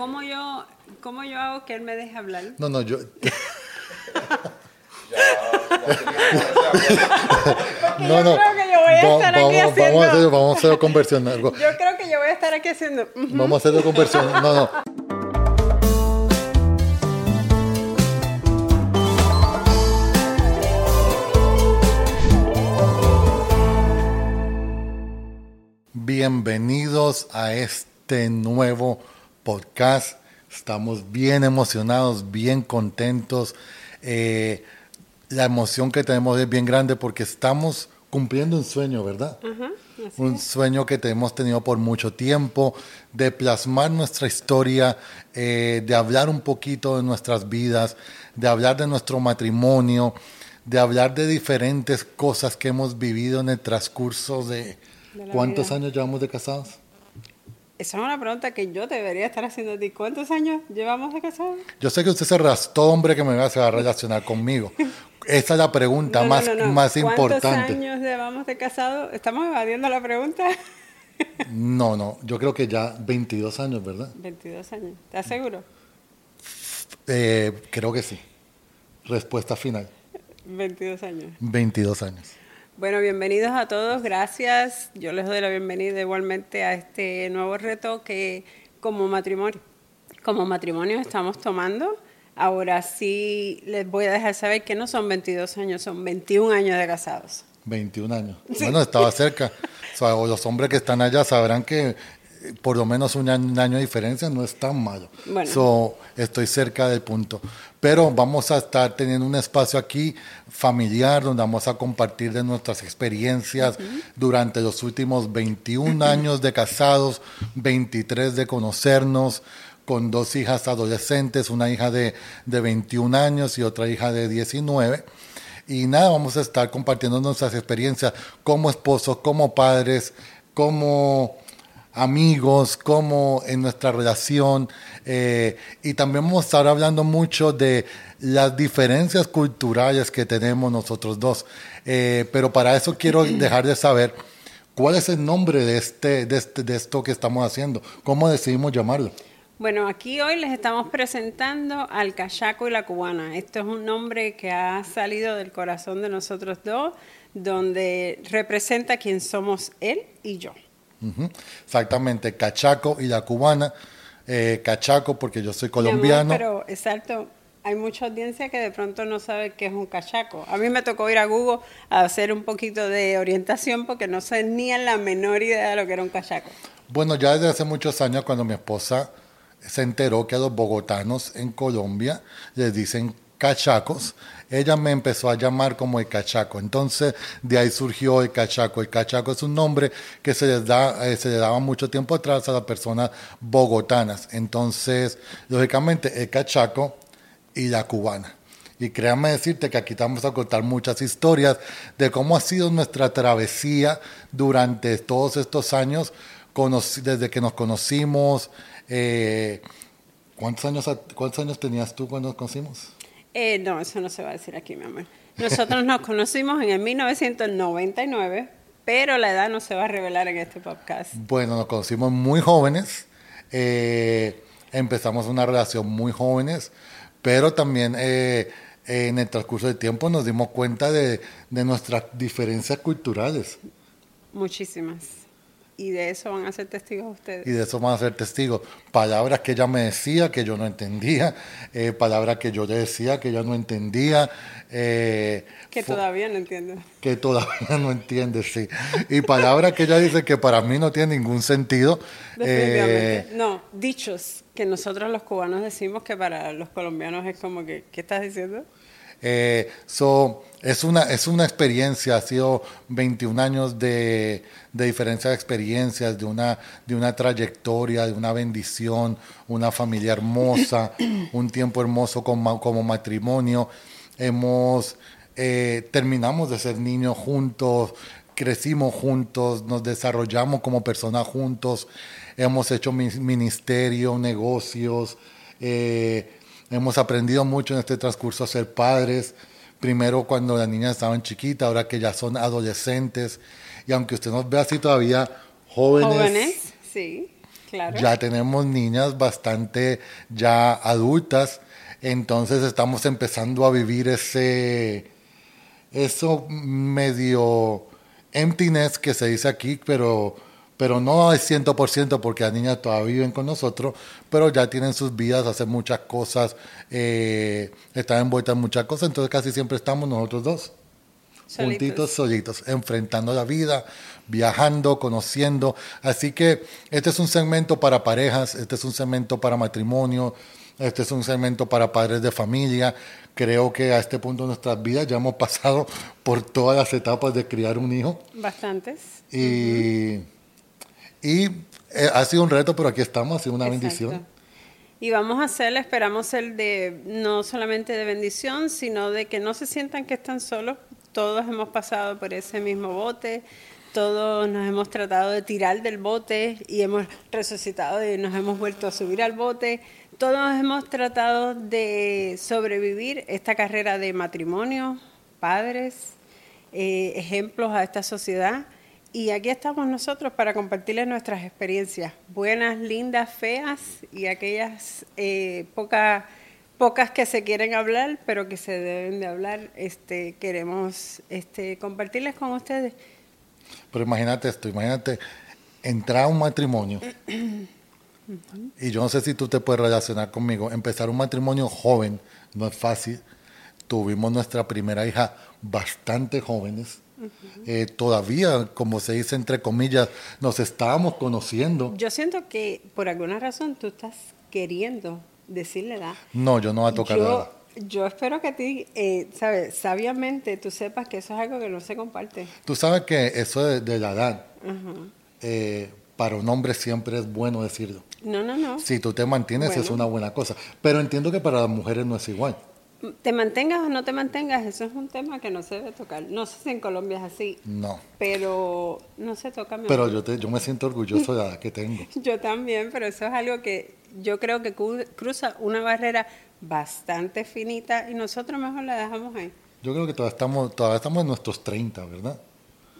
[0.00, 0.64] ¿cómo yo,
[1.02, 2.42] ¿cómo yo hago que él me deje hablar?
[2.56, 2.96] No, no, yo...
[7.98, 9.98] Porque yo creo que yo voy a Va- estar aquí vamos, haciendo...
[9.98, 11.28] vamos a hacer, vamos a hacer conversión.
[11.28, 11.52] algo.
[11.52, 13.08] Yo creo que yo voy a estar aquí haciendo...
[13.14, 14.32] Vamos a hacer conversión.
[14.32, 14.70] No, no.
[25.92, 29.00] Bienvenidos a este nuevo
[29.50, 30.16] podcast.
[30.48, 33.56] Estamos bien emocionados, bien contentos.
[34.00, 34.64] Eh,
[35.28, 39.40] la emoción que tenemos es bien grande porque estamos cumpliendo un sueño, ¿verdad?
[40.16, 42.74] un sueño que te hemos tenido por mucho tiempo,
[43.12, 44.96] de plasmar nuestra historia,
[45.34, 47.96] eh, de hablar un poquito de nuestras vidas,
[48.36, 50.14] de hablar de nuestro matrimonio,
[50.64, 54.78] de hablar de diferentes cosas que hemos vivido en el transcurso de...
[55.32, 55.76] ¿Cuántos vida.
[55.76, 56.79] años llevamos de casados?
[57.80, 59.88] Esa es una pregunta que yo debería estar haciendo a ti.
[59.88, 61.56] ¿Cuántos años llevamos de casados?
[61.80, 64.70] Yo sé que usted se rastó, hombre, que me va a, relacionar conmigo.
[65.26, 66.66] Esa es la pregunta No, más, no, no.
[66.66, 67.72] más ¿Cuántos importante.
[67.72, 69.14] años llevamos de casados?
[69.14, 70.46] ¿Estamos evadiendo la pregunta?
[71.50, 74.10] No, no, yo creo que ya 22 años, ¿verdad?
[74.14, 74.92] 22 años.
[75.04, 75.62] ¿Estás seguro?
[77.06, 78.18] Eh, creo que sí.
[79.04, 79.86] Respuesta final.
[80.46, 81.32] 22 años.
[81.40, 82.39] 22 años.
[82.80, 84.90] Bueno, bienvenidos a todos, gracias.
[84.94, 88.46] Yo les doy la bienvenida igualmente a este nuevo reto que
[88.80, 89.60] como matrimonio,
[90.24, 91.98] como matrimonio estamos tomando.
[92.34, 96.78] Ahora sí les voy a dejar saber que no son 22 años, son 21 años
[96.78, 97.44] de casados.
[97.66, 98.38] 21 años.
[98.58, 99.52] Bueno, estaba cerca.
[99.92, 101.94] O sea, los hombres que están allá sabrán que eh,
[102.62, 105.10] por lo menos un año, un año de diferencia no es tan malo.
[105.26, 105.50] Bueno.
[105.50, 107.42] So, estoy cerca del punto.
[107.80, 110.14] Pero vamos a estar teniendo un espacio aquí
[110.48, 113.78] familiar donde vamos a compartir de nuestras experiencias
[114.16, 117.22] durante los últimos 21 años de casados,
[117.54, 119.42] 23 de conocernos,
[119.86, 122.14] con dos hijas adolescentes, una hija de,
[122.46, 125.04] de 21 años y otra hija de 19.
[125.66, 128.12] Y nada, vamos a estar compartiendo nuestras experiencias
[128.44, 130.12] como esposos, como padres,
[130.52, 131.38] como
[131.92, 134.68] amigos, como en nuestra relación.
[135.04, 137.86] eh, y también vamos a estar hablando mucho de
[138.20, 141.46] las diferencias culturales que tenemos nosotros dos.
[141.86, 144.14] Eh, pero para eso quiero dejar de saber
[144.74, 147.82] cuál es el nombre de, este, de, este, de esto que estamos haciendo.
[148.04, 149.10] ¿Cómo decidimos llamarlo?
[149.58, 153.36] Bueno, aquí hoy les estamos presentando al cachaco y la cubana.
[153.36, 156.94] Esto es un nombre que ha salido del corazón de nosotros dos,
[157.34, 160.54] donde representa quién somos él y yo.
[161.64, 163.72] Exactamente, cachaco y la cubana.
[164.26, 166.30] Eh, cachaco porque yo soy amor, colombiano.
[166.30, 167.26] pero exacto,
[167.62, 170.44] hay mucha audiencia que de pronto no sabe qué es un cachaco.
[170.48, 171.58] A mí me tocó ir a Google
[171.88, 175.86] a hacer un poquito de orientación porque no sé ni la menor idea de lo
[175.86, 176.50] que era un cachaco.
[176.88, 179.10] Bueno, ya desde hace muchos años, cuando mi esposa
[179.60, 182.22] se enteró que a los bogotanos en Colombia
[182.54, 184.14] les dicen cachacos,
[184.50, 186.58] ella me empezó a llamar como el cachaco.
[186.58, 188.82] Entonces, de ahí surgió el cachaco.
[188.82, 189.90] El cachaco es un nombre
[190.22, 194.28] que se les da, eh, se le daba mucho tiempo atrás a las personas bogotanas.
[194.32, 195.18] Entonces,
[195.48, 196.96] lógicamente, el cachaco
[197.54, 198.34] y la cubana.
[198.78, 201.58] Y créanme decirte que aquí te vamos a contar muchas historias
[201.96, 204.00] de cómo ha sido nuestra travesía
[204.32, 206.12] durante todos estos años,
[207.02, 208.50] desde que nos conocimos.
[208.88, 209.62] eh,
[210.36, 212.99] ¿cuántos, años, ¿Cuántos años tenías tú cuando nos conocimos?
[213.34, 215.06] Eh, no, eso no se va a decir aquí, mi amor.
[215.36, 218.48] Nosotros nos conocimos en el 1999,
[218.84, 221.14] pero la edad no se va a revelar en este podcast.
[221.14, 223.06] Bueno, nos conocimos muy jóvenes,
[223.52, 224.42] eh,
[224.72, 226.72] empezamos una relación muy jóvenes,
[227.22, 228.50] pero también eh,
[228.86, 233.58] en el transcurso del tiempo nos dimos cuenta de, de nuestras diferencias culturales.
[234.32, 235.19] Muchísimas.
[235.80, 237.46] Y de eso van a ser testigos ustedes.
[237.46, 238.60] y de eso van a ser testigos.
[238.92, 241.34] Palabras que ella me decía que yo no entendía,
[241.72, 244.28] eh, palabras que yo le decía que ella no entendía,
[244.70, 246.74] eh, Que todavía no entiendo.
[247.00, 248.68] que todavía no entiende, sí.
[249.08, 251.98] Y palabras que ella dice que para mí no tienen ningún sentido.
[252.36, 253.18] Definitivamente.
[253.18, 257.84] eh, no, dichos que nosotros los cubanos decimos que para los colombianos es como que,
[257.90, 258.66] ¿qué estás diciendo?
[259.86, 266.18] So, es, una, es una experiencia, ha sido 21 años de, de diferencia de experiencias,
[266.18, 269.16] de una, de una trayectoria, de una bendición,
[269.48, 270.92] una familia hermosa,
[271.32, 273.68] un tiempo hermoso como, como matrimonio.
[274.18, 274.96] Hemos,
[275.34, 277.94] eh, terminamos de ser niños juntos,
[278.34, 281.88] crecimos juntos, nos desarrollamos como personas juntos,
[282.36, 285.16] hemos hecho ministerio, negocios,
[285.58, 286.38] eh,
[286.70, 289.34] hemos aprendido mucho en este transcurso a ser padres.
[289.80, 293.40] Primero cuando las niñas estaban chiquitas, ahora que ya son adolescentes.
[293.86, 295.28] Y aunque usted nos ve así todavía
[295.68, 296.56] jóvenes, Jóvenes,
[296.92, 297.30] sí.
[298.00, 301.60] Ya tenemos niñas bastante ya adultas,
[302.02, 305.06] entonces estamos empezando a vivir ese,
[305.92, 307.86] eso medio
[308.32, 310.34] emptiness que se dice aquí, pero,
[310.80, 313.92] pero no es 100% porque las niñas todavía viven con nosotros,
[314.30, 316.56] pero ya tienen sus vidas, hacen muchas cosas,
[316.90, 320.72] eh, están envueltas en muchas cosas, entonces casi siempre estamos nosotros dos.
[321.54, 323.84] Juntitos, solitos, enfrentando la vida,
[324.26, 325.76] viajando, conociendo.
[326.00, 330.34] Así que este es un segmento para parejas, este es un segmento para matrimonio,
[330.78, 332.94] este es un segmento para padres de familia.
[333.34, 335.86] Creo que a este punto de nuestras vidas ya hemos pasado
[336.22, 338.18] por todas las etapas de criar un hijo.
[338.32, 339.00] Bastantes.
[339.30, 340.20] Y,
[341.22, 341.46] y
[341.90, 344.26] eh, ha sido un reto, pero aquí estamos, ha sido una bendición.
[345.00, 349.54] Y vamos a hacer, esperamos el de no solamente de bendición, sino de que no
[349.54, 350.76] se sientan que están solos,
[351.12, 353.42] todos hemos pasado por ese mismo bote,
[353.92, 358.86] todos nos hemos tratado de tirar del bote y hemos resucitado y nos hemos vuelto
[358.86, 359.80] a subir al bote.
[360.16, 365.00] Todos hemos tratado de sobrevivir esta carrera de matrimonio,
[365.40, 366.12] padres,
[366.72, 368.66] eh, ejemplos a esta sociedad.
[369.12, 373.80] Y aquí estamos nosotros para compartirles nuestras experiencias, buenas, lindas, feas
[374.12, 376.24] y aquellas eh, pocas
[376.80, 382.34] pocas que se quieren hablar, pero que se deben de hablar, este, queremos este, compartirles
[382.34, 382.94] con ustedes.
[383.92, 385.18] Pero imagínate esto, imagínate
[385.82, 386.98] entrar a un matrimonio,
[388.80, 392.18] y yo no sé si tú te puedes relacionar conmigo, empezar un matrimonio joven
[392.54, 393.20] no es fácil.
[393.90, 397.00] Tuvimos nuestra primera hija bastante jóvenes.
[397.66, 400.08] Eh, todavía, como se dice entre comillas,
[400.38, 401.92] nos estábamos conociendo.
[401.96, 404.14] Yo siento que por alguna razón tú estás
[404.52, 406.14] queriendo decirle edad.
[406.32, 407.50] No, yo no voy a tocar nada.
[407.74, 411.68] Yo espero que a ti, eh, sabes, sabiamente tú sepas que eso es algo que
[411.68, 412.46] no se comparte.
[412.64, 414.46] Tú sabes que eso de, la edad,
[415.42, 418.04] eh, para un hombre siempre es bueno decirlo.
[418.22, 418.78] No, no, no.
[418.78, 420.54] Si tú te mantienes es una buena cosa.
[420.80, 422.54] Pero entiendo que para las mujeres no es igual.
[423.22, 426.22] Te mantengas o no te mantengas, eso es un tema que no se debe tocar.
[426.22, 427.58] No sé si en Colombia es así.
[427.64, 427.98] No.
[428.18, 429.78] Pero no se toca.
[429.88, 432.06] pero yo, te, yo me siento orgulloso de la edad que tengo.
[432.16, 436.26] yo también, pero eso es algo que yo creo que cruza una barrera
[436.60, 439.52] bastante finita y nosotros mejor la dejamos ahí.
[439.82, 442.40] Yo creo que todavía estamos, todavía estamos en nuestros 30, ¿verdad?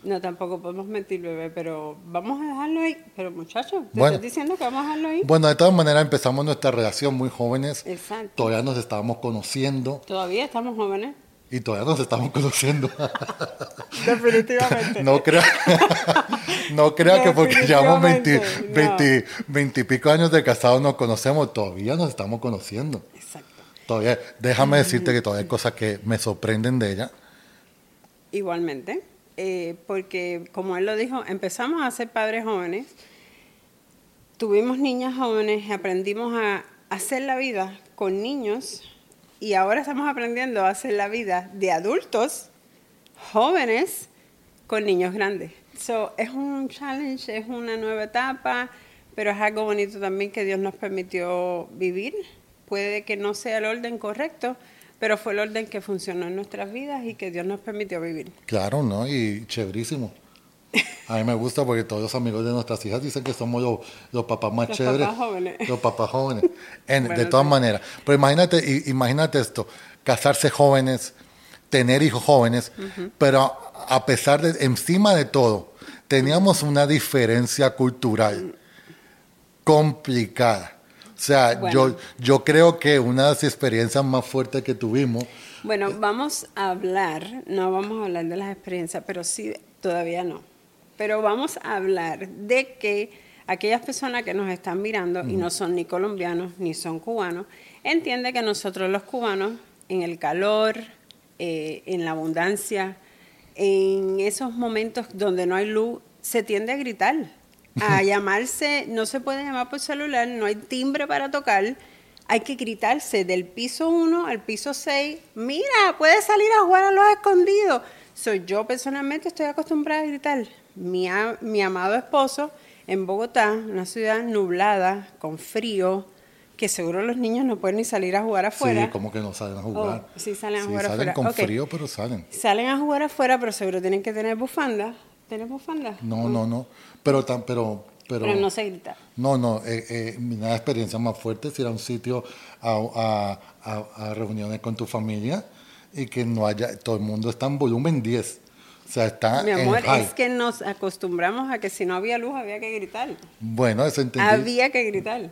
[0.03, 2.97] No, tampoco podemos mentir, bebé, pero vamos a dejarlo ahí.
[3.15, 5.23] Pero muchachos, te estoy diciendo que vamos a dejarlo ahí.
[5.25, 7.85] Bueno, de todas maneras empezamos nuestra relación muy jóvenes.
[7.87, 8.31] Exacto.
[8.35, 10.01] Todavía nos estábamos conociendo.
[10.07, 11.15] Todavía estamos jóvenes.
[11.51, 12.89] Y todavía nos estamos conociendo.
[14.07, 15.03] Definitivamente.
[15.03, 15.43] No crea,
[16.73, 19.25] no crea que porque llevamos 20,
[19.81, 23.03] y pico años de casados nos conocemos, todavía nos estamos conociendo.
[23.15, 23.49] Exacto.
[23.87, 27.11] Todavía, déjame decirte que todavía hay cosas que me sorprenden de ella.
[28.31, 29.03] Igualmente,
[29.43, 32.87] eh, porque como él lo dijo, empezamos a ser padres jóvenes,
[34.37, 38.83] tuvimos niñas jóvenes, aprendimos a hacer la vida con niños
[39.41, 42.51] y ahora estamos aprendiendo a hacer la vida de adultos
[43.33, 44.11] jóvenes
[44.67, 45.53] con niños grandes.
[45.79, 48.69] So, es un challenge, es una nueva etapa,
[49.15, 52.15] pero es algo bonito también que Dios nos permitió vivir.
[52.67, 54.59] Puede que no sea el orden correcto,
[55.01, 58.31] pero fue el orden que funcionó en nuestras vidas y que Dios nos permitió vivir.
[58.47, 59.09] Claro, ¿no?
[59.09, 60.13] Y chéverísimo.
[61.09, 63.83] A mí me gusta porque todos los amigos de nuestras hijas dicen que somos
[64.13, 65.09] los, papás más chéveres.
[65.09, 65.69] Papás jóvenes.
[65.69, 66.45] Los papás jóvenes.
[66.87, 67.81] de todas maneras.
[68.05, 69.67] Pero imagínate, imagínate esto,
[70.05, 71.15] casarse jóvenes,
[71.71, 72.71] tener hijos jóvenes,
[73.19, 73.57] pero
[73.89, 75.73] a pesar de, encima de todo,
[76.07, 78.55] teníamos una diferencia cultural
[79.65, 80.80] complicada.
[81.21, 85.25] O sea, yo, yo creo que una de las experiencias más fuertes que tuvimos...
[85.63, 90.41] Bueno, vamos a hablar, no vamos a hablar de las experiencias, pero sí, todavía no.
[90.97, 93.11] Pero vamos a hablar de que
[93.47, 97.45] aquellas personas que nos están mirando y no son ni colombianos ni son cubanos,
[97.85, 99.53] entienden que nosotros los cubanos,
[99.91, 100.79] en el calor,
[101.39, 102.97] eh, en la abundancia,
[103.57, 107.31] en esos momentos donde no hay luz, se tiende a gritar,
[107.81, 111.77] a llamarse, no se puede llamar por celular, no hay timbre para tocar,
[112.27, 116.93] hay que gritarse del piso 1 al piso 6, mira, puedes salir a jugar a
[116.93, 117.83] los escondidos.
[118.15, 121.09] Soy yo personalmente estoy acostumbrada a gritar, mi,
[121.41, 122.51] mi amado esposo
[122.87, 126.07] en Bogotá, una ciudad nublada, con frío,
[126.57, 128.85] que seguro los niños no pueden ni salir a jugar afuera.
[128.85, 130.05] Sí, como que no salen a jugar.
[130.07, 131.15] Oh, sí, salen a jugar salen afuera.
[131.15, 132.27] con frío, pero salen.
[132.29, 134.95] Salen a jugar afuera, pero seguro tienen que tener bufanda.
[135.29, 135.97] ¿Tienes bufanda?
[136.03, 136.67] No, no, no.
[137.03, 138.97] Pero, tan, pero, pero, pero no se grita.
[139.17, 139.63] No, no.
[139.65, 142.25] Eh, eh, mi experiencia más fuerte es ir a un sitio
[142.61, 145.45] a, a, a, reuniones con tu familia
[145.93, 148.41] y que no haya, todo el mundo está en volumen 10.
[148.89, 150.03] O sea, está Mi en amor, high.
[150.03, 153.09] es que nos acostumbramos a que si no había luz había que gritar.
[153.39, 154.27] Bueno, eso entendí.
[154.29, 155.31] Había que gritar.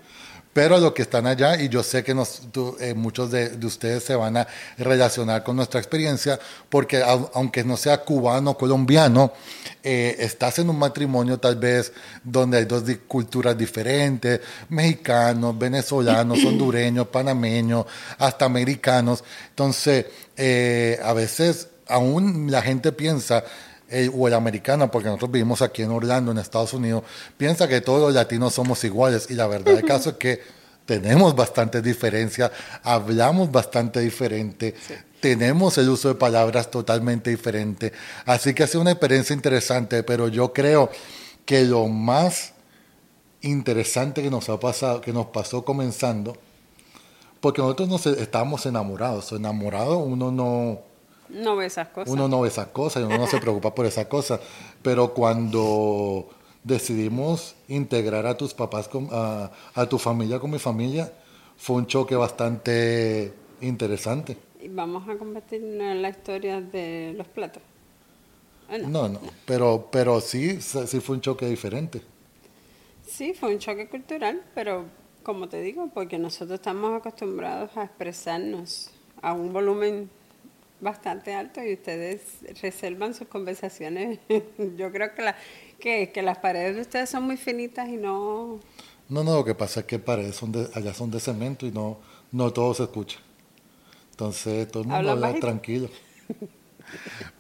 [0.58, 3.64] Pero los que están allá, y yo sé que nos, tú, eh, muchos de, de
[3.64, 6.36] ustedes se van a relacionar con nuestra experiencia,
[6.68, 9.32] porque au- aunque no sea cubano o colombiano,
[9.84, 11.92] eh, estás en un matrimonio tal vez
[12.24, 17.86] donde hay dos culturas diferentes, mexicanos, venezolanos, hondureños, panameños,
[18.18, 19.22] hasta americanos.
[19.50, 23.44] Entonces, eh, a veces aún la gente piensa
[23.90, 27.04] eh, o el americano, porque nosotros vivimos aquí en Orlando, en Estados Unidos,
[27.36, 30.42] piensa que todos los latinos somos iguales y la verdad del caso es que
[30.84, 32.50] tenemos bastantes diferencias,
[32.82, 34.74] hablamos bastante diferente,
[35.20, 37.92] tenemos el uso de palabras totalmente diferente,
[38.24, 40.90] así que ha sido una experiencia interesante, pero yo creo
[41.44, 42.52] que lo más
[43.40, 46.36] interesante que nos ha pasado, que nos pasó comenzando,
[47.40, 50.87] porque nosotros nos estábamos enamorados, enamorado uno no
[51.30, 52.12] No ve esas cosas.
[52.12, 54.40] uno no ve esas cosas y uno no se preocupa por esas cosas.
[54.82, 56.28] Pero cuando
[56.64, 61.12] decidimos integrar a tus papás, con- a, a tu familia con mi familia,
[61.56, 64.36] fue un choque bastante interesante.
[64.60, 65.12] Y vamos a
[65.54, 67.62] en la historia de los platos.
[68.70, 68.88] No.
[68.88, 72.02] No, no, pero, pero sí, sí fue un choque diferente.
[73.06, 74.84] Sí, fue un choque cultural, pero
[75.22, 78.90] como te digo, porque nosotros estamos acostumbrados a expresarnos
[79.22, 80.10] a un volumen
[80.80, 82.22] bastante alto y ustedes
[82.62, 84.18] reservan sus conversaciones.
[84.76, 85.36] Yo creo que, la,
[85.80, 88.60] que, que las paredes de ustedes son muy finitas y no...
[89.08, 91.70] No, no, lo que pasa es que paredes son de, allá son de cemento y
[91.70, 91.98] no,
[92.32, 93.18] no todo se escucha.
[94.12, 95.90] Entonces todo el mundo ¿Hablan habla tranquilo.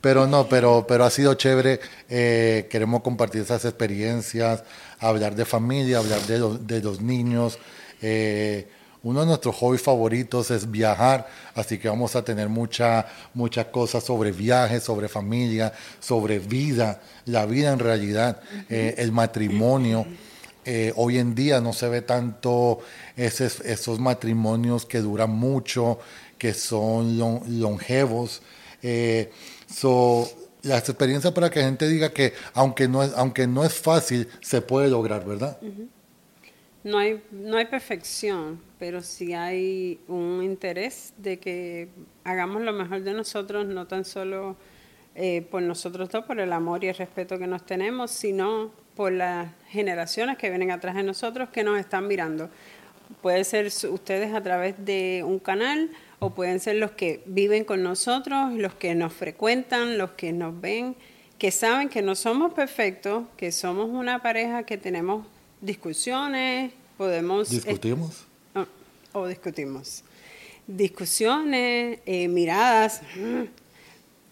[0.00, 1.80] Pero no, pero, pero ha sido chévere.
[2.08, 4.64] eh, queremos compartir esas experiencias,
[4.98, 7.58] hablar de familia, hablar de, los- de los niños.
[8.02, 8.68] eh,
[9.02, 14.02] uno de nuestros hobbies favoritos es viajar, así que vamos a tener mucha, muchas cosas
[14.04, 20.06] sobre viajes, sobre familia, sobre vida, la vida en realidad, eh, el matrimonio.
[20.64, 22.80] Eh, hoy en día no se ve tanto
[23.16, 25.98] esos, esos matrimonios que duran mucho,
[26.36, 28.42] que son lon- longevos.
[28.82, 29.30] Eh,
[29.72, 30.28] so,
[30.62, 34.28] las experiencias para que la gente diga que aunque no es, aunque no es fácil,
[34.42, 35.56] se puede lograr, ¿verdad?
[36.88, 41.90] No hay, no hay perfección, pero sí hay un interés de que
[42.24, 44.56] hagamos lo mejor de nosotros, no tan solo
[45.14, 49.12] eh, por nosotros dos, por el amor y el respeto que nos tenemos, sino por
[49.12, 52.48] las generaciones que vienen atrás de nosotros que nos están mirando.
[53.20, 55.90] Puede ser ustedes a través de un canal
[56.20, 60.58] o pueden ser los que viven con nosotros, los que nos frecuentan, los que nos
[60.58, 60.96] ven,
[61.36, 65.26] que saben que no somos perfectos, que somos una pareja que tenemos
[65.60, 67.50] discusiones, podemos...
[67.50, 68.24] Discutimos.
[68.54, 68.66] Ah,
[69.12, 70.04] o discutimos.
[70.66, 73.44] Discusiones, eh, miradas mm,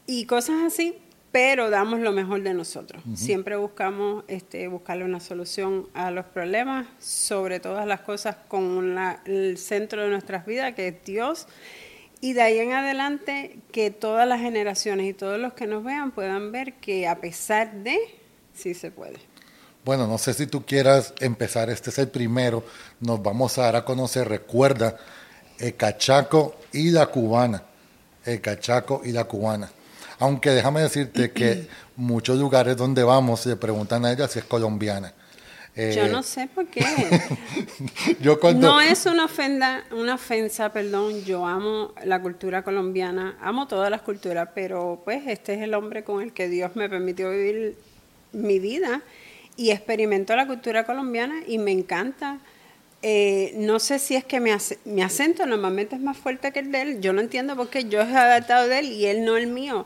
[0.06, 0.96] y cosas así,
[1.32, 3.02] pero damos lo mejor de nosotros.
[3.14, 9.58] Siempre buscamos este, buscarle una solución a los problemas, sobre todas las cosas con el
[9.58, 11.46] centro de nuestras vidas, que es Dios.
[12.22, 16.10] Y de ahí en adelante, que todas las generaciones y todos los que nos vean
[16.10, 17.98] puedan ver que a pesar de,
[18.54, 19.18] sí se puede.
[19.86, 22.64] Bueno, no sé si tú quieras empezar, este es el primero,
[22.98, 24.96] nos vamos a dar a conocer, recuerda,
[25.60, 27.62] el cachaco y la cubana,
[28.24, 29.70] el cachaco y la cubana.
[30.18, 35.12] Aunque déjame decirte que muchos lugares donde vamos le preguntan a ella si es colombiana.
[35.76, 36.84] Eh, Yo no sé por qué.
[38.20, 41.22] yo cuando, No es una ofenda, una ofensa, perdón.
[41.22, 46.02] Yo amo la cultura colombiana, amo todas las culturas, pero pues este es el hombre
[46.02, 47.78] con el que Dios me permitió vivir
[48.32, 49.04] mi vida
[49.56, 52.38] y experimento la cultura colombiana y me encanta.
[53.02, 56.60] Eh, no sé si es que mi, ac- mi acento normalmente es más fuerte que
[56.60, 57.00] el de él.
[57.00, 59.84] Yo no entiendo por qué yo he adaptado de él y él no el mío.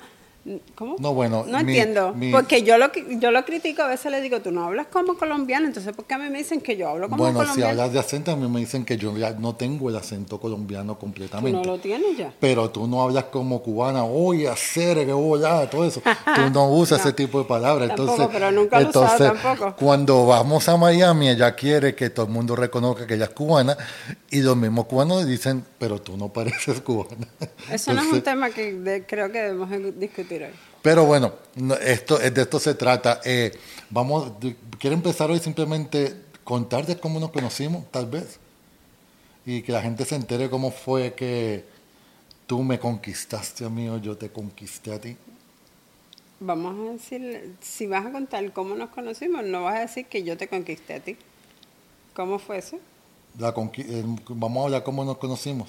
[0.75, 0.97] ¿Cómo?
[0.99, 2.15] No, bueno, No mi- entiendo.
[2.15, 5.19] mi- porque yo lo, yo lo critico, a veces le digo, tú no hablas como
[5.19, 7.71] colombiano, entonces ¿por qué a mí me dicen que yo hablo como bueno, si colombiano?
[7.73, 10.95] hablas de acento, a mí me dicen que yo ya no tengo el acento colombiano
[10.95, 11.59] Tú completamente.
[11.59, 12.33] no lo tienes ya.
[12.41, 16.01] Pero tú no hablas como cubana, oye, hacer, que hola, todo eso.
[16.01, 17.05] Tú no usas No.
[17.05, 17.89] ese tipo de palabras.
[17.89, 19.77] Tampoco, entonces, pero nunca lo usado entonces, tampoco.
[19.77, 23.77] Cuando vamos a Miami, ella quiere que todo el mundo reconozca que ella es cubana
[24.31, 27.29] y los mismos cubanos le dicen, pero tú no pareces cubana.
[27.71, 29.69] Eso no es un tema que de- creo que debemos
[29.99, 30.30] discutir
[30.83, 33.21] Pero bueno, no, esto, de esto se trata.
[33.25, 33.53] Eh,
[33.91, 34.33] vamos,
[34.79, 38.39] quiero empezar hoy simplemente contar de cómo nos conocimos, tal vez.
[39.45, 41.65] Y que la gente se entere cómo fue que
[42.47, 45.17] tú me conquistaste a mí o yo te conquisté a ti.
[46.41, 50.23] Vamos a decir, si vas a contar cómo nos conocimos, no vas a decir que
[50.23, 51.17] yo te conquisté a ti.
[52.15, 52.79] ¿Cómo fue eso?
[53.39, 55.69] La eh, vamos a hablar cómo nos conocimos.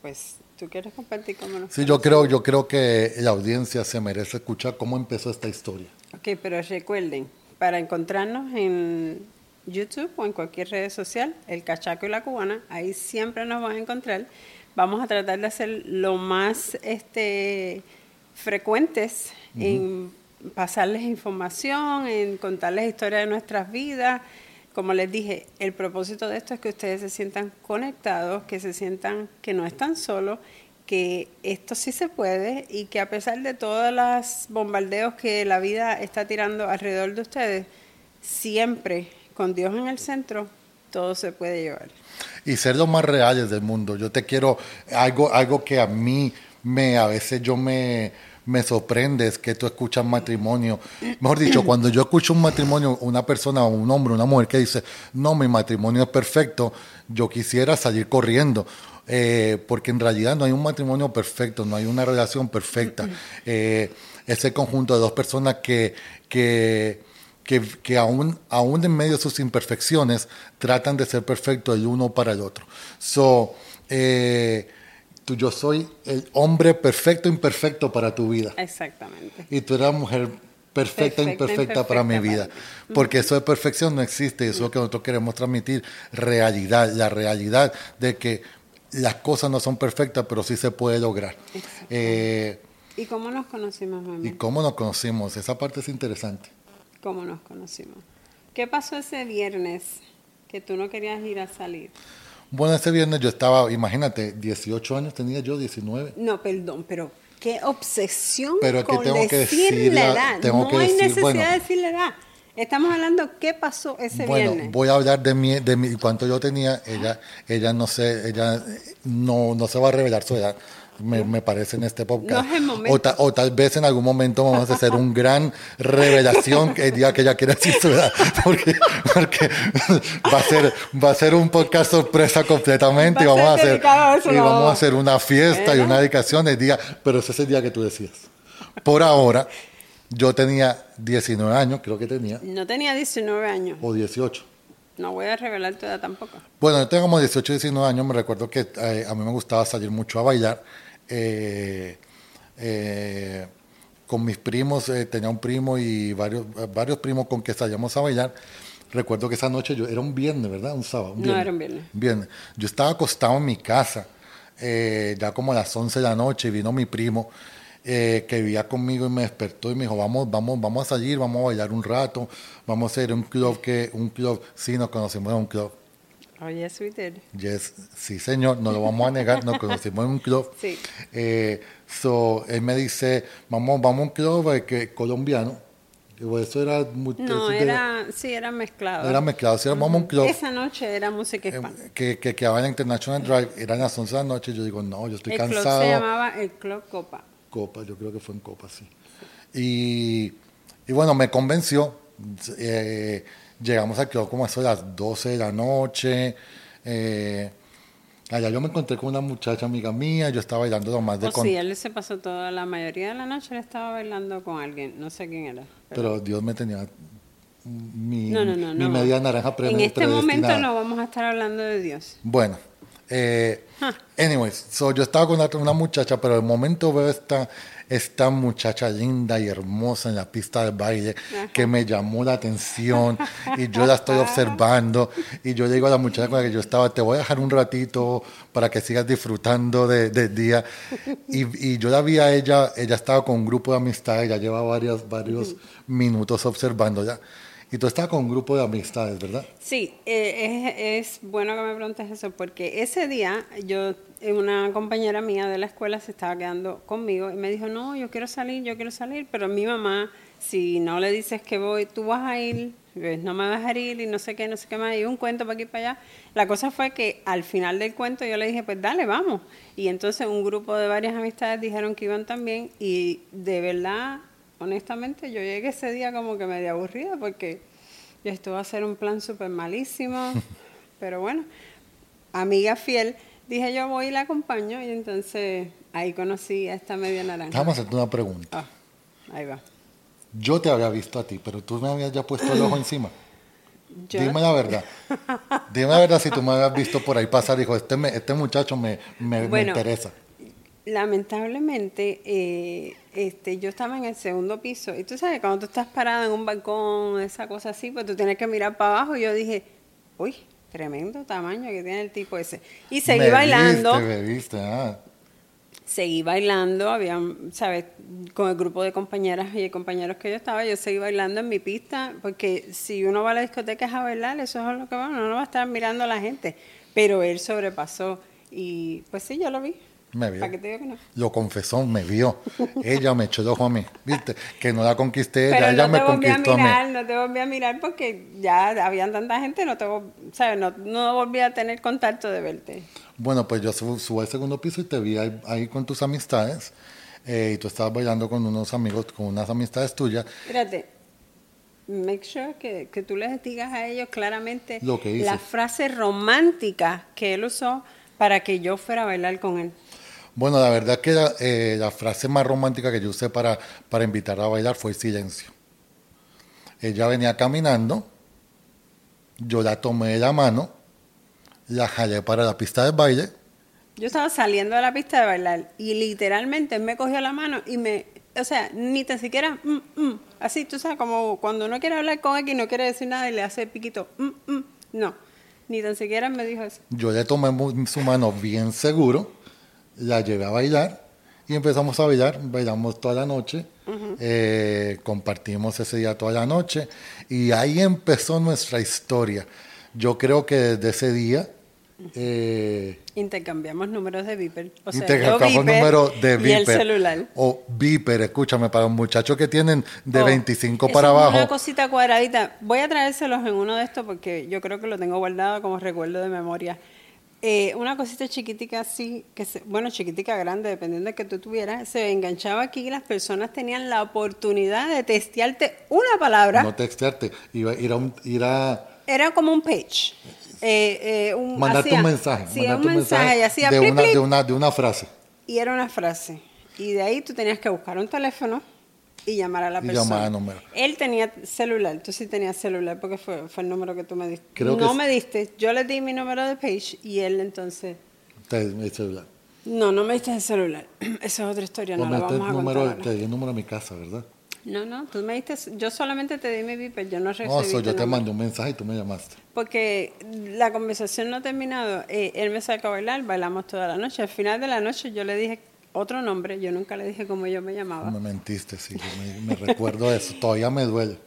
[0.00, 4.00] pues tú quieres compartir cómo nos Sí, yo creo, yo creo que la audiencia se
[4.00, 5.88] merece escuchar cómo empezó esta historia.
[6.14, 7.26] Ok, pero recuerden,
[7.58, 9.26] para encontrarnos en
[9.66, 13.72] YouTube o en cualquier red social, el cachaco y la cubana, ahí siempre nos van
[13.72, 14.28] a encontrar.
[14.76, 17.82] Vamos a tratar de hacer lo más este,
[18.32, 20.12] frecuentes en
[20.54, 24.22] pasarles información, en contarles historias de nuestras vidas.
[24.74, 28.72] Como les dije, el propósito de esto es que ustedes se sientan conectados, que se
[28.72, 30.38] sientan que no están solos,
[30.86, 35.58] que esto sí se puede y que a pesar de todos los bombardeos que la
[35.58, 37.66] vida está tirando alrededor de ustedes,
[38.20, 40.48] siempre con Dios en el centro,
[40.90, 41.88] todo se puede llevar.
[42.44, 43.96] Y ser los más reales del mundo.
[43.96, 44.58] Yo te quiero,
[44.90, 48.12] algo, algo que a mí me, a veces yo me,
[48.46, 50.80] me sorprende es que tú escuchas matrimonio.
[51.20, 54.82] Mejor dicho, cuando yo escucho un matrimonio, una persona, un hombre, una mujer que dice,
[55.12, 56.72] no, mi matrimonio es perfecto,
[57.08, 58.66] yo quisiera salir corriendo.
[59.08, 63.08] Eh, porque en realidad no hay un matrimonio perfecto, no hay una relación perfecta.
[63.44, 63.92] Eh,
[64.26, 65.94] ese conjunto de dos personas que,
[66.28, 67.02] que,
[67.42, 72.10] que, que aún, aún en medio de sus imperfecciones tratan de ser perfectos el uno
[72.10, 72.64] para el otro.
[72.98, 73.54] So,
[73.88, 74.68] eh,
[75.24, 78.52] tú, yo soy el hombre perfecto imperfecto para tu vida.
[78.56, 79.46] Exactamente.
[79.50, 80.28] Y tú eres la mujer
[80.72, 82.48] perfecta, Perfecta, imperfecta para mi vida.
[82.94, 84.46] Porque eso de perfección no existe.
[84.46, 85.84] Eso es lo que nosotros queremos transmitir.
[86.12, 86.92] Realidad.
[86.92, 88.42] La realidad de que
[88.92, 91.36] las cosas no son perfectas, pero sí se puede lograr.
[91.90, 92.60] Eh,
[92.96, 94.26] ¿Y cómo nos conocimos, mamá?
[94.26, 95.36] ¿Y cómo nos conocimos?
[95.36, 96.50] Esa parte es interesante.
[97.02, 97.98] ¿Cómo nos conocimos?
[98.54, 99.82] ¿Qué pasó ese viernes
[100.46, 101.90] que tú no querías ir a salir?
[102.52, 106.12] Bueno, ese viernes yo estaba, imagínate, 18 años tenía yo, 19.
[106.16, 110.40] No, perdón, pero qué obsesión Pero con tengo que decir la edad.
[110.40, 111.40] tengo no que hay decir, necesidad bueno.
[111.40, 112.10] de decir la edad.
[112.54, 114.70] Estamos hablando qué pasó ese Bueno, viernes.
[114.72, 116.82] voy a hablar de mi, de mi cuánto yo tenía.
[116.84, 117.18] Ella,
[117.48, 118.62] ella no sé, ella
[119.04, 120.54] no, no se va a revelar su edad.
[120.98, 122.44] Me, me parece en este podcast.
[122.46, 122.94] No es el momento.
[122.94, 126.92] O, ta- o tal vez en algún momento vamos a hacer un gran revelación el
[126.92, 128.12] día que ella quiera decir su edad.
[128.44, 128.74] Porque,
[129.14, 129.50] porque
[130.32, 130.72] va a ser,
[131.02, 133.24] va a ser un podcast sorpresa completamente.
[133.24, 133.76] y Va vamos a hacer,
[134.30, 137.46] y vamos a hacer una fiesta y una dedicación el día, pero ese es el
[137.48, 138.10] día que tú decías.
[138.84, 139.48] Por ahora,
[140.10, 143.78] yo tenía 19 años, creo que tenía, No tenía 19 años.
[143.80, 144.44] o 18.
[144.98, 146.38] No voy a revelar tu edad tampoco.
[146.60, 149.64] Bueno, yo tengo como 18, 19 años, me recuerdo que eh, a mí me gustaba
[149.64, 150.62] salir mucho a bailar.
[151.08, 151.98] eh,
[152.58, 153.46] eh,
[154.06, 158.34] con mis primos, tenía un primo y varios, varios primos con que salíamos a bailar.
[158.92, 160.74] Recuerdo que esa noche yo, era un viernes, ¿verdad?
[160.74, 161.14] Un sábado.
[161.16, 161.84] No, era un viernes.
[161.94, 162.28] Viernes.
[162.54, 164.06] Yo estaba acostado en mi casa,
[164.60, 167.30] ya como a las 11 de la noche, y vino mi primo
[167.84, 171.18] eh, que vivía conmigo y me despertó y me dijo, vamos, vamos, vamos a salir,
[171.18, 172.28] vamos a bailar un rato,
[172.66, 175.72] vamos a ir a un club que, un club, sí, nos conocimos en un club.
[176.40, 177.14] Oh, yes, we did.
[177.38, 180.50] Yes, sí, señor, no lo vamos a negar, nos conocimos en un club.
[180.60, 180.76] Sí.
[181.12, 185.56] Eh, so, él me dice, vamos, vamos a un club eh, que, colombiano.
[186.18, 189.08] Digo, eso era muy- No, de- era, sí, era mezclado.
[189.08, 189.56] era mezclado.
[189.58, 191.74] Si vamos a un club Esa noche era música eh, hispana.
[191.94, 194.52] que, que quedaba en International Drive, eran las 11 de la noche.
[194.52, 195.82] Yo digo, no, yo estoy el club cansado.
[195.82, 197.24] se llamaba el Club Copa.
[197.52, 198.86] Copa, yo creo que fue en Copa, sí.
[199.54, 200.32] Y,
[200.90, 201.94] y bueno, me convenció.
[202.58, 203.24] Eh,
[203.62, 206.34] llegamos al club como a eso de las 12 de la noche.
[206.84, 207.50] Eh,
[208.30, 211.28] allá yo me encontré con una muchacha amiga mía, yo estaba bailando lo más de
[211.28, 214.42] O con- sí, él se pasó toda la mayoría de la noche, él estaba bailando
[214.42, 215.62] con alguien, no sé quién era.
[215.90, 216.86] pero- Pero Dios me tenía
[217.64, 221.62] mi, no, no, no, mi media naranja En este momento no vamos a estar hablando
[221.62, 222.16] de Dios.
[222.24, 222.56] Bueno,
[223.14, 223.64] eh,
[224.16, 227.48] anyways, so yo estaba con una muchacha, pero de momento veo esta,
[227.88, 231.14] esta muchacha linda y hermosa en la pista de baile
[231.52, 233.18] que me llamó la atención
[233.58, 235.10] y yo la estoy observando
[235.44, 237.18] y yo le digo a la muchacha con la que yo estaba, te voy a
[237.18, 238.22] dejar un ratito
[238.52, 240.64] para que sigas disfrutando de- del día.
[241.28, 244.36] Y, y yo la vi a ella, ella estaba con un grupo de amistades, ya
[244.38, 245.54] lleva varios, varios
[245.86, 247.18] minutos observándola.
[247.72, 249.46] Y tú estabas con un grupo de amistades, ¿verdad?
[249.58, 255.22] Sí, eh, es, bueno que me preguntes eso, porque ese día yo, eh, una compañera
[255.22, 258.62] mía de la escuela se estaba quedando conmigo y me dijo, no, yo quiero salir,
[258.62, 262.38] yo quiero salir, pero mi mamá, si no le dices que voy, tú vas a
[262.38, 264.94] ir, pues, no me vas a ir y no sé qué, no sé qué más,
[264.94, 266.00] y un cuento para aquí y para allá.
[266.34, 269.40] La cosa fue que al final del cuento yo le dije, pues dale, vamos.
[269.76, 274.20] Y entonces un grupo de varias amistades dijeron que iban también y de verdad,
[274.62, 277.60] honestamente, yo llegué ese día como que medio aburrida porque
[278.24, 280.32] yo esto va a ser un plan súper malísimo,
[281.00, 281.44] pero bueno,
[282.32, 283.16] amiga fiel,
[283.48, 287.58] dije yo voy y la acompaño y entonces ahí conocí a esta media naranja.
[287.58, 288.60] Vamos a hacerte una pregunta.
[288.60, 289.60] Ah, ahí va.
[290.32, 293.10] Yo te había visto a ti, pero tú me habías ya puesto el ojo encima.
[294.08, 294.84] Dime la verdad.
[295.72, 298.76] Dime la verdad si tú me habías visto por ahí pasar dijo, este, este muchacho
[298.76, 300.10] me, me, me interesa.
[300.86, 305.86] Lamentablemente, eh, este, yo estaba en el segundo piso y tú sabes, cuando tú estás
[305.86, 309.22] parado en un balcón, esa cosa así, pues tú tienes que mirar para abajo y
[309.22, 309.62] yo dije,
[310.18, 310.34] uy,
[310.70, 312.60] tremendo tamaño que tiene el tipo ese.
[312.90, 314.00] Y seguí bailando.
[314.00, 314.98] me viste, ah
[315.92, 317.20] seguí bailando, había,
[317.52, 317.84] ¿sabes?
[318.34, 321.58] Con el grupo de compañeras y compañeros que yo estaba, yo seguí bailando en mi
[321.58, 325.08] pista, porque si uno va a la discoteca a bailar, eso es lo que va,
[325.08, 326.56] uno no va a estar mirando a la gente.
[326.94, 328.20] Pero él sobrepasó
[328.50, 329.74] y pues sí, yo lo vi.
[330.14, 330.46] Me vio.
[331.14, 332.40] Lo confesó, me vio.
[332.84, 333.84] ella me echó el ojo a mí.
[334.04, 334.36] ¿Viste?
[334.60, 336.92] Que no la conquisté ella, ella me conquistó a, mí.
[336.92, 339.86] No te volví a mirar porque ya habían tanta gente, no, te,
[340.32, 340.58] ¿sabes?
[340.58, 342.82] No, no volví a tener contacto de verte.
[343.16, 346.74] Bueno, pues yo subo, al segundo piso y te vi ahí, con tus amistades.
[347.24, 350.26] Eh, y tú estabas bailando con unos amigos, con unas amistades tuyas.
[350.44, 350.86] Espérate,
[351.86, 357.44] make sure que, que tú les digas a ellos claramente la frase romántica que él
[357.44, 357.82] usó
[358.18, 359.72] para que yo fuera a bailar con él.
[360.34, 364.04] Bueno, la verdad que la, eh, la frase más romántica que yo usé para, para
[364.04, 365.52] invitarla a bailar fue silencio.
[366.80, 368.06] Ella venía caminando,
[369.38, 370.82] yo la tomé de la mano
[371.68, 373.28] la jalé para la pista de baile.
[373.96, 377.76] Yo estaba saliendo de la pista de bailar y literalmente me cogió la mano y
[377.76, 378.06] me,
[378.38, 382.20] o sea, ni tan siquiera, mm, mm, así, tú sabes, como cuando uno quiere hablar
[382.20, 384.60] con alguien y no quiere decir nada y le hace piquito, mm,
[384.94, 385.14] no,
[385.68, 386.80] ni tan siquiera me dijo eso.
[386.90, 387.50] Yo le tomé
[387.86, 389.30] su mano bien seguro,
[389.96, 391.06] la llevé a bailar
[391.48, 393.66] y empezamos a bailar, bailamos toda la noche,
[394.20, 396.88] eh, compartimos ese día toda la noche
[397.28, 399.46] y ahí empezó nuestra historia.
[399.94, 401.48] Yo creo que desde ese día
[402.14, 404.72] eh, intercambiamos números de Viper.
[404.84, 406.50] O sea, intercambiamos números de Viper.
[406.50, 407.26] Y el celular.
[407.34, 411.36] O Viper, escúchame, para los muchachos que tienen de 25 para abajo.
[411.36, 412.56] Una cosita cuadradita.
[412.60, 415.78] Voy a traérselos en uno de estos porque yo creo que lo tengo guardado como
[415.78, 416.78] recuerdo de memoria.
[417.44, 422.12] Eh, una cosita chiquitica así, que bueno, chiquitica grande, dependiendo de que tú tuvieras, se
[422.12, 426.62] enganchaba aquí y las personas tenían la oportunidad de testearte una palabra.
[426.62, 430.14] No testearte, iba, ir a, ir a era como un page.
[430.60, 432.46] Eh, eh, un, mandarte un mensaje.
[432.52, 435.08] Sí, un mensaje, hacía de, una, de, una, de una frase.
[435.46, 436.40] Y era una frase.
[436.78, 438.62] Y de ahí tú tenías que buscar un teléfono
[439.26, 440.04] y llamar a la y persona.
[440.04, 440.60] Llamar a número.
[440.74, 444.28] Él tenía celular, tú sí tenías celular porque fue, fue el número que tú me
[444.28, 444.46] diste.
[444.54, 447.96] Creo no me diste, yo le di mi número de page y él entonces...
[448.48, 449.24] Te di el celular.
[449.64, 450.86] No, no me diste el celular.
[451.22, 453.64] Esa es otra historia, no la vamos a número, Te di el número a mi
[453.64, 454.24] casa, ¿verdad?
[454.64, 457.48] No, no, tú me diste, yo solamente te di mi viper, yo no recibí.
[457.48, 459.34] No, yo te mandé un mensaje y tú me llamaste.
[459.54, 460.12] Porque
[460.56, 462.04] la conversación no ha terminado.
[462.08, 464.22] Eh, él me sacó a bailar, bailamos toda la noche.
[464.22, 465.58] Al final de la noche yo le dije
[465.92, 468.10] otro nombre, yo nunca le dije cómo yo me llamaba.
[468.10, 468.96] Me mentiste, sí,
[469.44, 471.18] me, recuerdo eso, todavía me duele.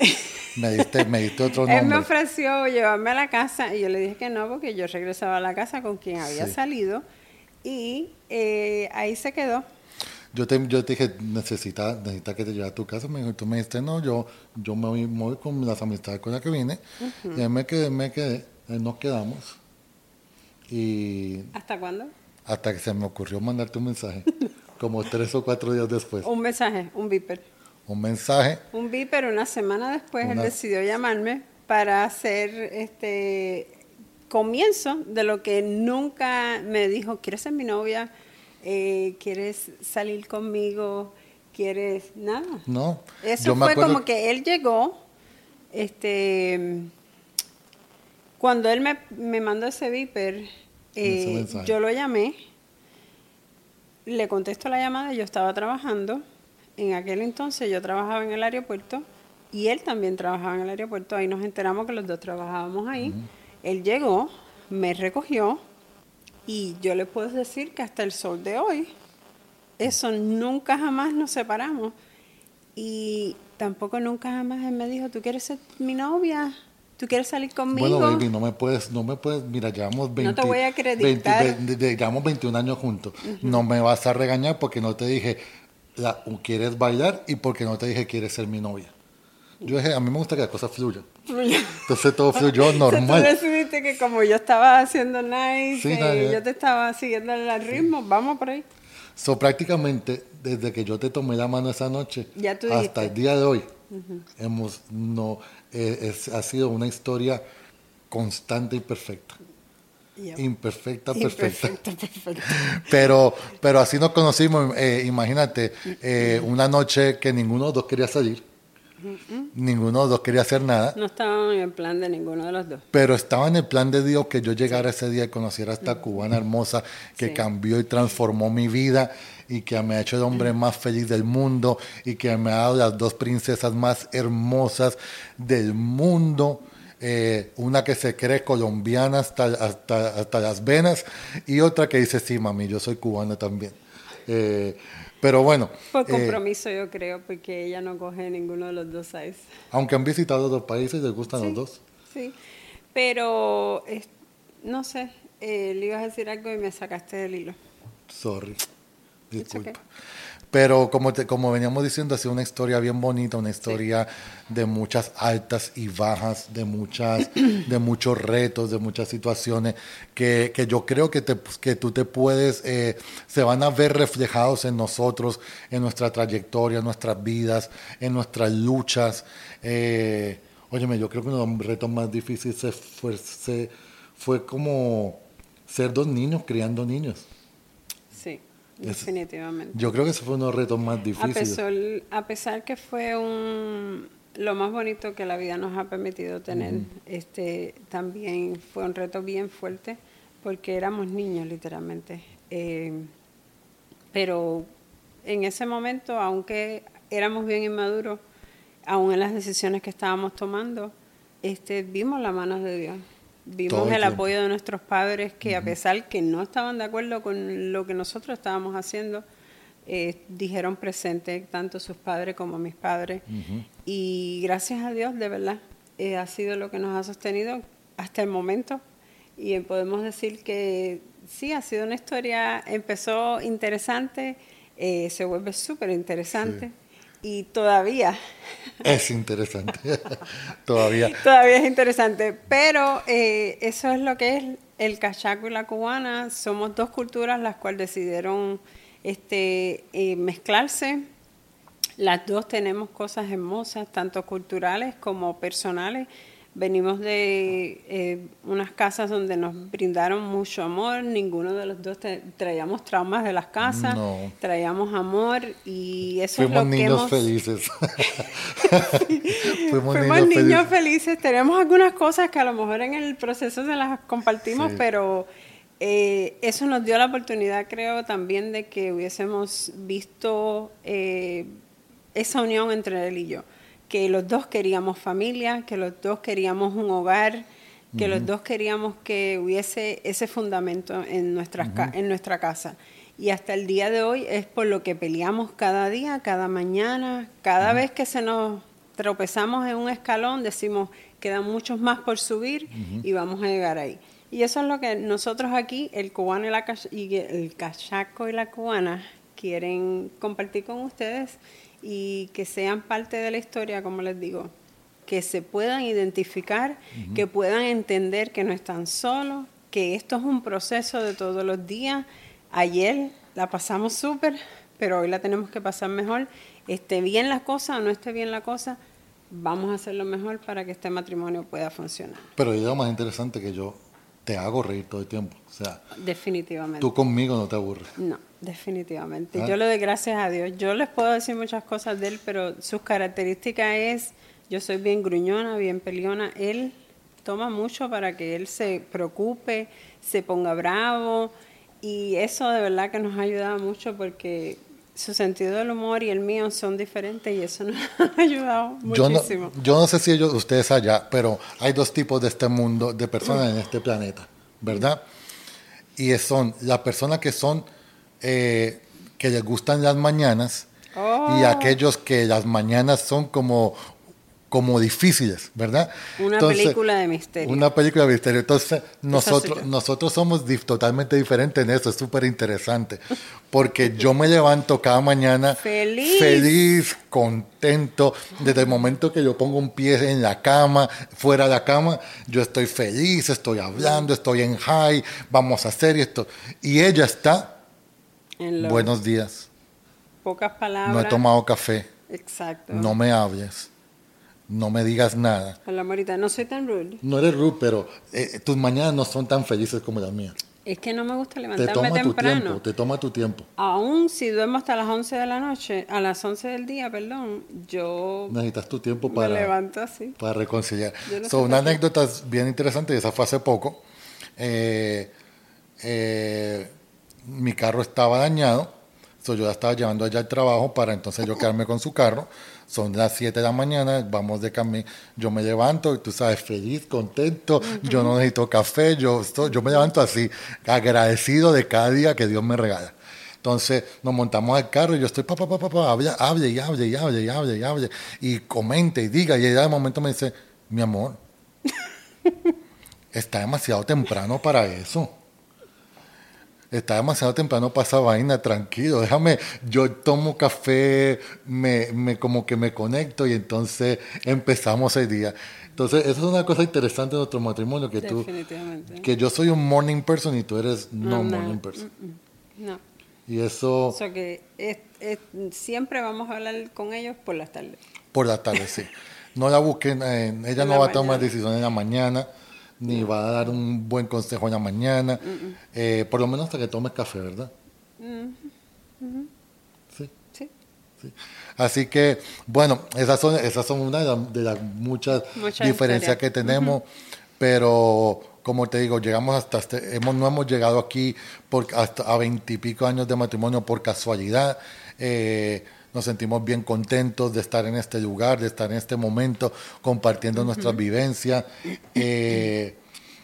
[0.58, 1.78] Me diste, me diste otro nombre.
[1.80, 4.88] Él me ofreció llevarme a la casa y yo le dije que no, porque yo
[4.88, 7.04] regresaba a la casa con quien había salido
[7.64, 9.64] y eh, ahí se quedó.
[10.34, 13.08] Yo te, yo te dije, necesita, necesita que te lleve a tu casa.
[13.08, 16.42] Me dijo, tú me dijiste, no, yo, yo me voy, con las amistades con las
[16.42, 16.78] que vine.
[17.38, 19.58] Y ahí me quedé, me quedé, nos quedamos.
[20.70, 22.08] Y ¿Hasta cuándo?
[22.46, 24.24] Hasta que se me ocurrió mandarte un mensaje,
[24.80, 26.26] como tres o cuatro días después.
[26.26, 27.42] Un mensaje, un viper.
[27.88, 28.60] Un mensaje.
[28.74, 33.68] Un viper, una semana después, él decidió llamarme para hacer este
[34.30, 38.12] comienzo de lo que nunca me dijo, ¿quieres ser mi novia?
[38.64, 41.14] Eh, ¿quieres salir conmigo?
[41.54, 42.60] ¿Quieres nada?
[42.66, 43.00] No.
[43.24, 45.00] Eso fue como que él llegó,
[45.72, 46.82] este,
[48.38, 50.46] cuando él me, mandó ese viper,
[50.96, 52.36] eh, yo lo llamé,
[54.06, 56.22] le contesto la llamada, yo estaba trabajando,
[56.78, 59.04] en aquel entonces yo trabajaba en el aeropuerto
[59.52, 63.14] y él también trabajaba en el aeropuerto, ahí nos enteramos que los dos trabajábamos ahí.
[63.64, 64.30] Él llegó,
[64.70, 65.60] me recogió,
[66.48, 68.88] y yo le puedo decir que hasta el sol de hoy,
[69.80, 71.94] eso nunca jamás nos separamos.
[72.76, 76.54] Y tampoco nunca jamás él me dijo, ¿tú quieres ser mi novia?
[76.98, 77.88] ¿Tú quieres salir conmigo?
[77.90, 80.68] Bueno, baby, no me puedes, no me puedes, mira, llevamos 20, no te voy a
[80.68, 81.58] acreditar.
[81.58, 83.14] llevamos 21 años juntos.
[83.42, 85.38] No me vas a regañar porque no te dije,
[85.96, 87.24] la, ¿quieres bailar?
[87.28, 88.92] Y porque no te dije, ¿quieres ser mi novia?
[89.60, 91.02] Yo dije, a mí me gusta que la cosa fluya.
[91.28, 93.24] Entonces todo fluyó normal.
[93.24, 98.04] tú decidiste que como yo estaba haciendo nice, y yo te estaba siguiendo el ritmo,
[98.04, 98.64] vamos por ahí.
[99.16, 102.28] So, prácticamente, desde que yo te tomé la mano esa noche
[102.72, 103.64] hasta el día de hoy,
[104.38, 105.40] hemos, no,
[105.72, 107.42] eh, ha sido una historia
[108.10, 109.36] constante y perfecta.
[110.38, 111.70] Imperfecta, perfecta.
[112.90, 117.86] Pero, pero así nos conocimos, eh, imagínate, eh, una noche que ninguno de los dos
[117.86, 118.42] quería salir
[119.56, 120.94] Ninguno de los dos quería hacer nada.
[120.98, 122.80] No estaban en el plan de ninguno de los dos.
[122.92, 125.76] Pero estaba en el plan de Dios que yo llegara ese día y conociera a
[125.76, 126.84] esta cubana hermosa
[127.18, 127.34] que Sí.
[127.34, 129.12] cambió y transformó mi vida
[129.50, 132.56] y que me ha hecho el hombre más feliz del mundo y que me ha
[132.58, 134.98] dado las dos princesas más hermosas
[135.38, 136.62] del mundo.
[137.02, 141.06] Eh, una que se cree colombiana hasta, hasta, hasta las venas
[141.46, 143.74] y otra que dice, sí, mami, yo soy cubana también.
[144.28, 144.76] Eh,
[145.22, 149.08] pero bueno, Por eh, compromiso, yo creo, porque ella no coge ninguno de los dos
[149.08, 149.36] size.
[149.72, 151.46] aunque han visitado otros países, les gustan Sí.
[151.48, 151.82] los dos.
[152.14, 152.34] Sí,
[152.94, 153.84] pero
[154.64, 157.56] no sé, eh, le ibas a decir algo y me sacaste del hilo.
[158.08, 158.56] Sorry.
[159.32, 159.72] Disculpa.
[159.72, 159.82] okay.
[160.52, 164.08] Pero como, te- como veníamos diciendo, ha sido una historia bien bonita, una historia
[164.48, 167.30] de muchas altas y bajas, de, muchas,
[167.68, 169.76] de muchos retos, de muchas situaciones
[170.14, 172.96] que, que yo creo que, te, que tú te puedes, eh,
[173.28, 178.50] se van a ver reflejados en nosotros, en nuestra trayectoria, en nuestras vidas, en nuestras
[178.52, 179.26] luchas.
[179.62, 183.18] Eh, óyeme, yo creo que uno de los retos más difíciles fue,
[184.16, 185.20] fue como
[185.68, 187.26] ser dos niños criando niños.
[188.80, 189.74] Es- definitivamente.
[189.78, 191.38] Yo creo que ese fue uno de los retos más A difíciles.
[191.38, 191.74] pesar,
[192.12, 196.74] a pesar que fue un, lo más bonito que la vida nos ha permitido tener,
[197.06, 199.98] este, también fue un reto bien fuerte
[200.44, 202.22] porque éramos niños literalmente.
[202.50, 202.92] Eh,
[204.12, 204.66] pero
[205.26, 208.20] en ese momento, aunque éramos bien inmaduros,
[208.86, 210.92] aún en las decisiones que estábamos tomando,
[211.42, 212.98] este, vimos la mano de Dios.
[213.46, 217.22] Vimos Todo el apoyo de nuestros padres que a pesar que no estaban de acuerdo
[217.22, 219.24] con lo que nosotros estábamos haciendo,
[219.86, 223.22] eh, dijeron presente tanto sus padres como mis padres.
[223.86, 225.60] Y gracias a Dios, de verdad,
[225.98, 227.62] eh, ha sido lo que nos ha sostenido
[227.98, 228.82] hasta el momento.
[229.38, 234.38] Y eh, podemos decir que sí, ha sido una historia, empezó interesante,
[234.78, 236.72] eh, se vuelve súper interesante.
[237.28, 238.16] Y todavía,
[238.84, 239.80] Es interesante.
[240.66, 241.10] Todavía.
[241.24, 242.34] todavía es interesante.
[242.48, 244.44] Pero eh, eso es lo que es
[244.78, 246.30] el cachaco y la cubana.
[246.30, 248.62] Somos dos culturas las cuales decidieron
[249.04, 251.00] este, eh, mezclarse.
[251.98, 256.08] Las dos tenemos cosas hermosas, tanto culturales como personales.
[256.58, 261.04] Venimos de eh, unas casas donde nos brindaron mucho amor.
[261.04, 263.94] Ninguno de los dos te- traíamos traumas de las casas.
[263.94, 264.32] No.
[264.40, 267.10] Traíamos amor y eso Fuimos es lo que niños hemos...
[267.10, 267.70] felices.
[269.70, 270.70] Fuimos, Fuimos niños, niños felices.
[270.70, 271.18] felices.
[271.20, 274.76] Tenemos algunas cosas que a lo mejor en el proceso se las compartimos, Sí.
[274.78, 275.28] pero
[275.80, 281.46] eh, eso nos dio la oportunidad, creo, también de que hubiésemos visto eh,
[282.14, 283.44] esa unión entre él y yo.
[283.96, 287.46] Que los dos queríamos familia, que los dos queríamos un hogar,
[287.98, 292.76] que los dos queríamos que hubiese ese fundamento en, nuestras en nuestra casa.
[293.18, 297.30] Y hasta el día de hoy es por lo que peleamos cada día, cada mañana,
[297.42, 298.62] cada vez que se nos
[298.98, 300.90] tropezamos en un escalón, decimos,
[301.22, 302.68] quedan muchos más por subir
[303.02, 303.98] y vamos a llegar ahí.
[304.30, 308.28] Y eso es lo que nosotros aquí, el cubano y, la, cach- y el cachaco
[308.28, 309.06] y la cubana,
[309.38, 311.38] quieren compartir con ustedes
[311.88, 314.50] y que sean parte de la historia, como les digo,
[315.06, 316.80] que se puedan identificar,
[317.14, 321.68] que puedan entender que no están solos, que esto es un proceso de todos los
[321.68, 322.08] días.
[322.52, 324.36] Ayer la pasamos súper,
[324.80, 326.28] pero hoy la tenemos que pasar mejor.
[326.68, 328.80] Esté bien la cosa o no esté bien la cosa,
[329.30, 332.18] vamos a hacer lo mejor para que este matrimonio pueda funcionar.
[332.36, 333.76] Pero es lo más interesante que yo
[334.24, 335.38] te hago reír todo el tiempo.
[335.48, 336.80] O sea, Definitivamente.
[336.80, 337.88] tú conmigo no te aburres.
[337.98, 339.42] No, definitivamente.
[339.42, 339.48] Ah.
[339.48, 340.54] Yo le doy gracias a Dios.
[340.58, 344.12] Yo les puedo decir muchas cosas de él, pero sus características es,
[344.50, 346.32] yo soy bien gruñona, bien peleona.
[346.38, 346.72] Él
[347.24, 349.68] toma mucho para que él se preocupe,
[350.00, 351.32] se ponga bravo
[351.82, 354.58] y eso de verdad que nos ha ayudado mucho porque
[354.94, 359.10] su sentido del humor y el mío son diferentes y eso nos ha ayudado Yo
[359.10, 359.52] no, muchísimo.
[359.62, 363.08] yo no sé si ellos, ustedes allá, pero hay dos tipos de este mundo, de
[363.08, 364.28] personas en este planeta,
[364.62, 365.02] ¿verdad?
[365.98, 367.66] Y son las personas que son,
[368.22, 368.82] eh,
[369.18, 371.48] que les gustan las mañanas y Oh.
[371.48, 373.76] aquellos que las mañanas son como,
[374.48, 375.90] como difíciles, ¿verdad?
[376.20, 377.50] Una película de misterio.
[377.50, 378.40] Una película de misterio.
[378.40, 383.00] Entonces, nosotros, nosotros somos dif- totalmente diferentes en eso, es súper interesante.
[383.50, 386.18] Porque yo me levanto cada mañana Feliz.
[386.20, 388.14] feliz, contento.
[388.40, 392.00] Desde el momento que yo pongo un pie en la cama, fuera de la cama,
[392.28, 396.26] yo estoy feliz, estoy hablando, estoy en high, vamos a hacer esto.
[396.62, 397.55] Y ella está,
[398.40, 399.50] En buenos días,
[400.24, 400.94] pocas palabras.
[400.94, 402.74] no he tomado café, Exacto.
[402.74, 403.70] no me hables,
[404.50, 405.60] no me digas nada.
[405.66, 406.98] Hola, Morita, no soy tan rude.
[407.02, 410.34] No eres rude, pero eh, tus mañanas no son tan felices como las mías.
[410.66, 412.42] Es que no me gusta Te levantarme toma tu temprano.
[412.42, 413.46] tiempo, te toma tu tiempo.
[413.56, 417.44] Aún si duermo hasta las 11 de la noche, a las 11 del día, perdón,
[417.68, 420.14] yo Necesitas tu tiempo me para, levanto así.
[420.20, 420.92] para reconciliar.
[421.22, 423.84] No So, una anécdota bien interesante, y esa fue hace poco.
[424.38, 425.12] Eh,
[425.84, 426.68] eh,
[427.26, 428.74] mi carro estaba dañado,
[429.22, 432.28] so, yo la estaba llevando allá al trabajo para entonces yo quedarme con su carro.
[432.68, 436.88] Son las 7 de la mañana, vamos de camino, yo me levanto, tú sabes, feliz,
[436.88, 440.30] contento, yo no necesito café, yo, yo me levanto así,
[440.66, 442.94] agradecido de cada día que Dios me regala.
[443.36, 446.88] Entonces nos montamos al carro y yo estoy, papá, papá, papá, hable, hable y hable
[446.88, 449.38] y hable y hable y hable y comente y diga.
[449.38, 450.34] Y ella de momento me dice,
[450.70, 451.16] mi amor,
[453.12, 455.25] está demasiado temprano para eso.
[456.76, 462.56] Está demasiado temprano para esa vaina, tranquilo, déjame, yo tomo café, me, me como que
[462.56, 465.34] me conecto y entonces empezamos el día.
[465.70, 468.26] Entonces, eso es una cosa interesante de nuestro matrimonio, que tú,
[469.04, 471.38] que yo soy un morning person y tú eres no, No, no.
[471.38, 471.92] morning person.
[472.58, 472.80] No.
[473.28, 473.88] Y eso...
[473.88, 475.20] O sea que es- es-
[475.52, 477.78] siempre vamos a hablar con ellos por las tardes.
[478.12, 478.84] Por la tarde, sí.
[479.34, 482.28] No la busquen, eh, ella En no la va a tomar decisiones en la mañana,
[482.80, 485.20] ni va a dar un buen consejo en la mañana,
[485.74, 487.52] eh, por lo menos hasta que tomes café, ¿verdad?
[489.98, 490.50] Sí, Sí.
[491.02, 491.14] sí.
[491.58, 496.16] Así que, bueno, esas son, esas son una de, las- de las muchas Muchas diferencias
[496.16, 496.18] historias.
[496.18, 496.84] que tenemos,
[497.38, 501.16] pero como te digo, llegamos hasta, este- hemos, no hemos llegado aquí
[501.50, 504.58] por, hasta a veintipico años de matrimonio por casualidad.
[505.00, 505.64] Eh,
[505.96, 510.44] nos sentimos bien contentos de estar en este lugar, de estar en este momento, compartiendo
[510.44, 511.46] nuestras vivencias.
[511.96, 512.76] Eh,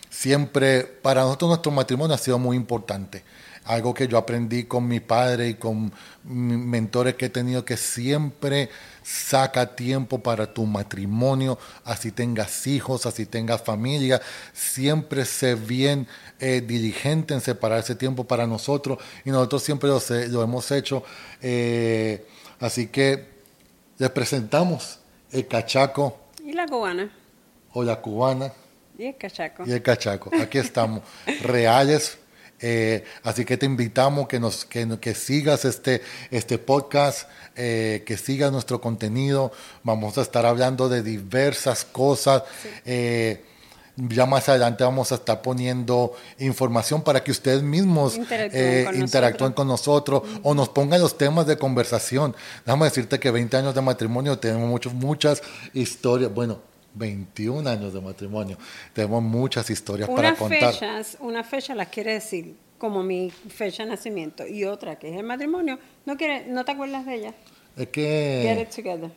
[0.09, 3.23] siempre, para nosotros nuestro matrimonio ha sido muy importante.
[3.65, 5.91] Algo que yo aprendí con mi padre y con
[6.23, 8.69] mentores que he tenido, que siempre
[9.03, 14.21] saca tiempo para tu matrimonio, así tengas hijos, así tengas familia,
[14.53, 16.07] siempre sé bien
[16.39, 21.03] eh, diligente en separar ese tiempo para nosotros y nosotros siempre lo hemos hecho.
[21.41, 22.25] Eh,
[22.61, 23.25] así que
[23.97, 24.99] les presentamos
[25.31, 27.11] el cachaco Y la cubana.
[27.73, 28.53] o la cubana
[28.97, 29.63] Y el cachaco.
[29.65, 30.31] y el cachaco.
[30.41, 31.01] Aquí estamos,
[31.41, 32.17] reales.
[32.63, 38.17] eh, así que te invitamos que nos que, que sigas este este podcast, eh, que
[38.17, 39.51] sigas nuestro contenido.
[39.83, 42.43] Vamos a estar hablando de diversas cosas.
[42.85, 43.43] eh,
[43.95, 48.95] ya más adelante vamos a estar poniendo información para que ustedes mismos Interactúen eh, con
[48.95, 52.35] interactúen con nosotros o nos pongan los temas de conversación.
[52.65, 55.41] Déjame decirte que 20 años de matrimonio tenemos muchos, muchas
[55.73, 56.33] historias.
[56.33, 56.59] Bueno,
[56.93, 58.57] 21 años de matrimonio.
[58.93, 60.73] Tenemos muchas historias para Unas contar.
[60.73, 65.17] fechas, una fecha las quiere decir como mi fecha de nacimiento y otra que es
[65.17, 67.33] el matrimonio, no quiere, no te acuerdas de ella.
[67.75, 69.11] Es Get que, it together.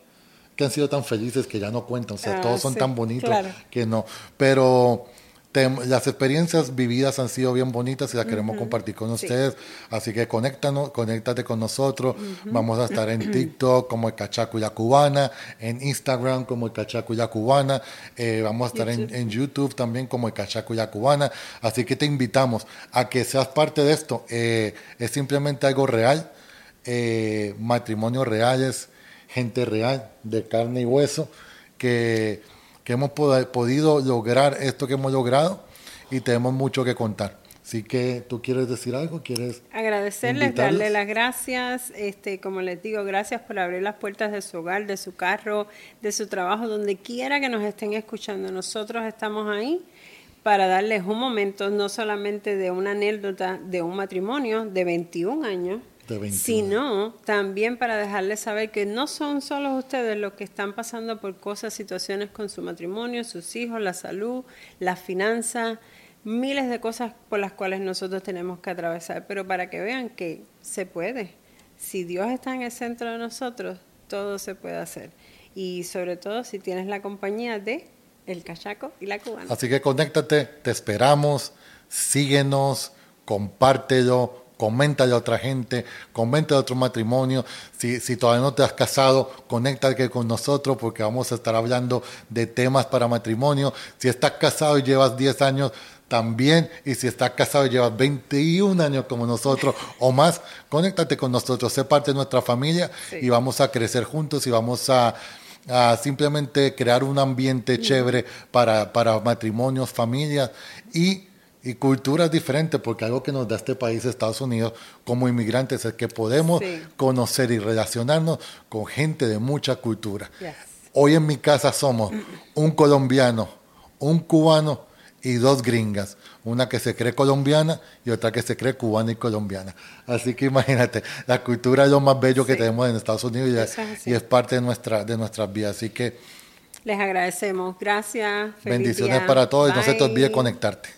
[0.56, 2.16] Que han sido tan felices que ya no cuentan.
[2.16, 3.48] O sea, Ah, todos son sí, tan bonitos claro.
[3.70, 4.04] que no.
[4.36, 5.06] Pero
[5.86, 9.26] las experiencias vividas han sido bien bonitas y las queremos compartir con Sí.
[9.26, 9.56] ustedes.
[9.88, 12.16] Así que conéctanos, conéctate con nosotros.
[12.46, 14.14] Vamos a estar en TikTok como el
[14.60, 16.72] la Cubana, en Instagram como el
[17.16, 17.80] la Cubana.
[18.16, 19.16] eh, vamos a estar en, YouTube.
[19.16, 20.34] en YouTube también como el
[20.70, 21.30] la Cubana.
[21.60, 24.24] Así que te invitamos a que seas parte de esto.
[24.30, 26.32] Eh, es simplemente algo real.
[26.86, 28.88] eh, matrimonios reales,
[29.34, 31.28] gente real, de carne y hueso,
[31.76, 32.40] que,
[32.84, 35.62] que hemos pod- podido lograr esto que hemos logrado
[36.10, 37.42] y tenemos mucho que contar.
[37.62, 39.22] Así que, ¿tú quieres decir algo?
[39.24, 40.78] ¿Quieres Agradecerles, invitarlos?
[40.80, 44.86] darle las gracias, este, como les digo, gracias por abrir las puertas de su hogar,
[44.86, 45.66] de su carro,
[46.02, 48.52] de su trabajo, donde quiera que nos estén escuchando.
[48.52, 49.82] Nosotros estamos ahí
[50.42, 55.80] para darles un momento, no solamente de una anécdota de un matrimonio de 21 años,
[55.80, 55.93] De 21.
[56.30, 61.36] Sino también para dejarles saber que no son solo ustedes los que están pasando por
[61.36, 64.44] cosas, situaciones con su matrimonio, sus hijos, la salud,
[64.80, 65.78] las finanzas,
[66.24, 70.42] miles de cosas por las cuales nosotros tenemos que atravesar, pero para que vean que
[70.62, 71.34] se puede.
[71.76, 75.10] Si Dios está en el centro de nosotros, todo se puede hacer.
[75.54, 77.88] Y sobre todo si tienes la compañía de
[78.26, 79.52] el cachaco y la cubana.
[79.52, 81.52] Así que conéctate, te esperamos,
[81.88, 82.92] síguenos,
[83.24, 87.44] compártelo, coméntale a otra gente, coméntale a otro matrimonio.
[87.76, 92.02] Si, si todavía no te has casado, conéctate con nosotros porque vamos a estar hablando
[92.30, 93.74] de temas para matrimonio.
[93.98, 95.72] Si estás casado y llevas 10 años,
[96.08, 96.70] también.
[96.86, 101.70] Y si estás casado y llevas 21 años como nosotros o más, conéctate con nosotros,
[101.70, 103.18] sé parte de nuestra familia Sí.
[103.20, 105.14] y vamos a crecer juntos y vamos a,
[105.68, 110.50] a simplemente crear un ambiente chévere para, para matrimonios, familias
[110.94, 111.28] y,
[111.64, 115.94] y culturas diferentes, porque algo que nos da este país, Estados Unidos, como inmigrantes, es
[115.94, 116.82] que podemos Sí.
[116.96, 118.38] conocer y relacionarnos
[118.68, 120.30] con gente de mucha cultura.
[120.40, 120.50] Yes.
[120.92, 122.12] Hoy en mi casa somos
[122.54, 123.48] un colombiano,
[123.98, 124.82] un cubano
[125.22, 129.16] y dos gringas, una que se cree colombiana y otra que se cree cubana y
[129.16, 129.74] colombiana.
[130.06, 133.56] Así que imagínate, la cultura es lo más bello que tenemos en Estados Unidos y
[133.58, 135.76] es, y es, parte de, nuestra, de nuestras vidas.
[135.76, 136.18] Así que
[136.84, 137.76] les agradecemos.
[137.80, 138.50] Gracias.
[138.62, 140.90] bendiciones para todos y no se te olvide conectarte.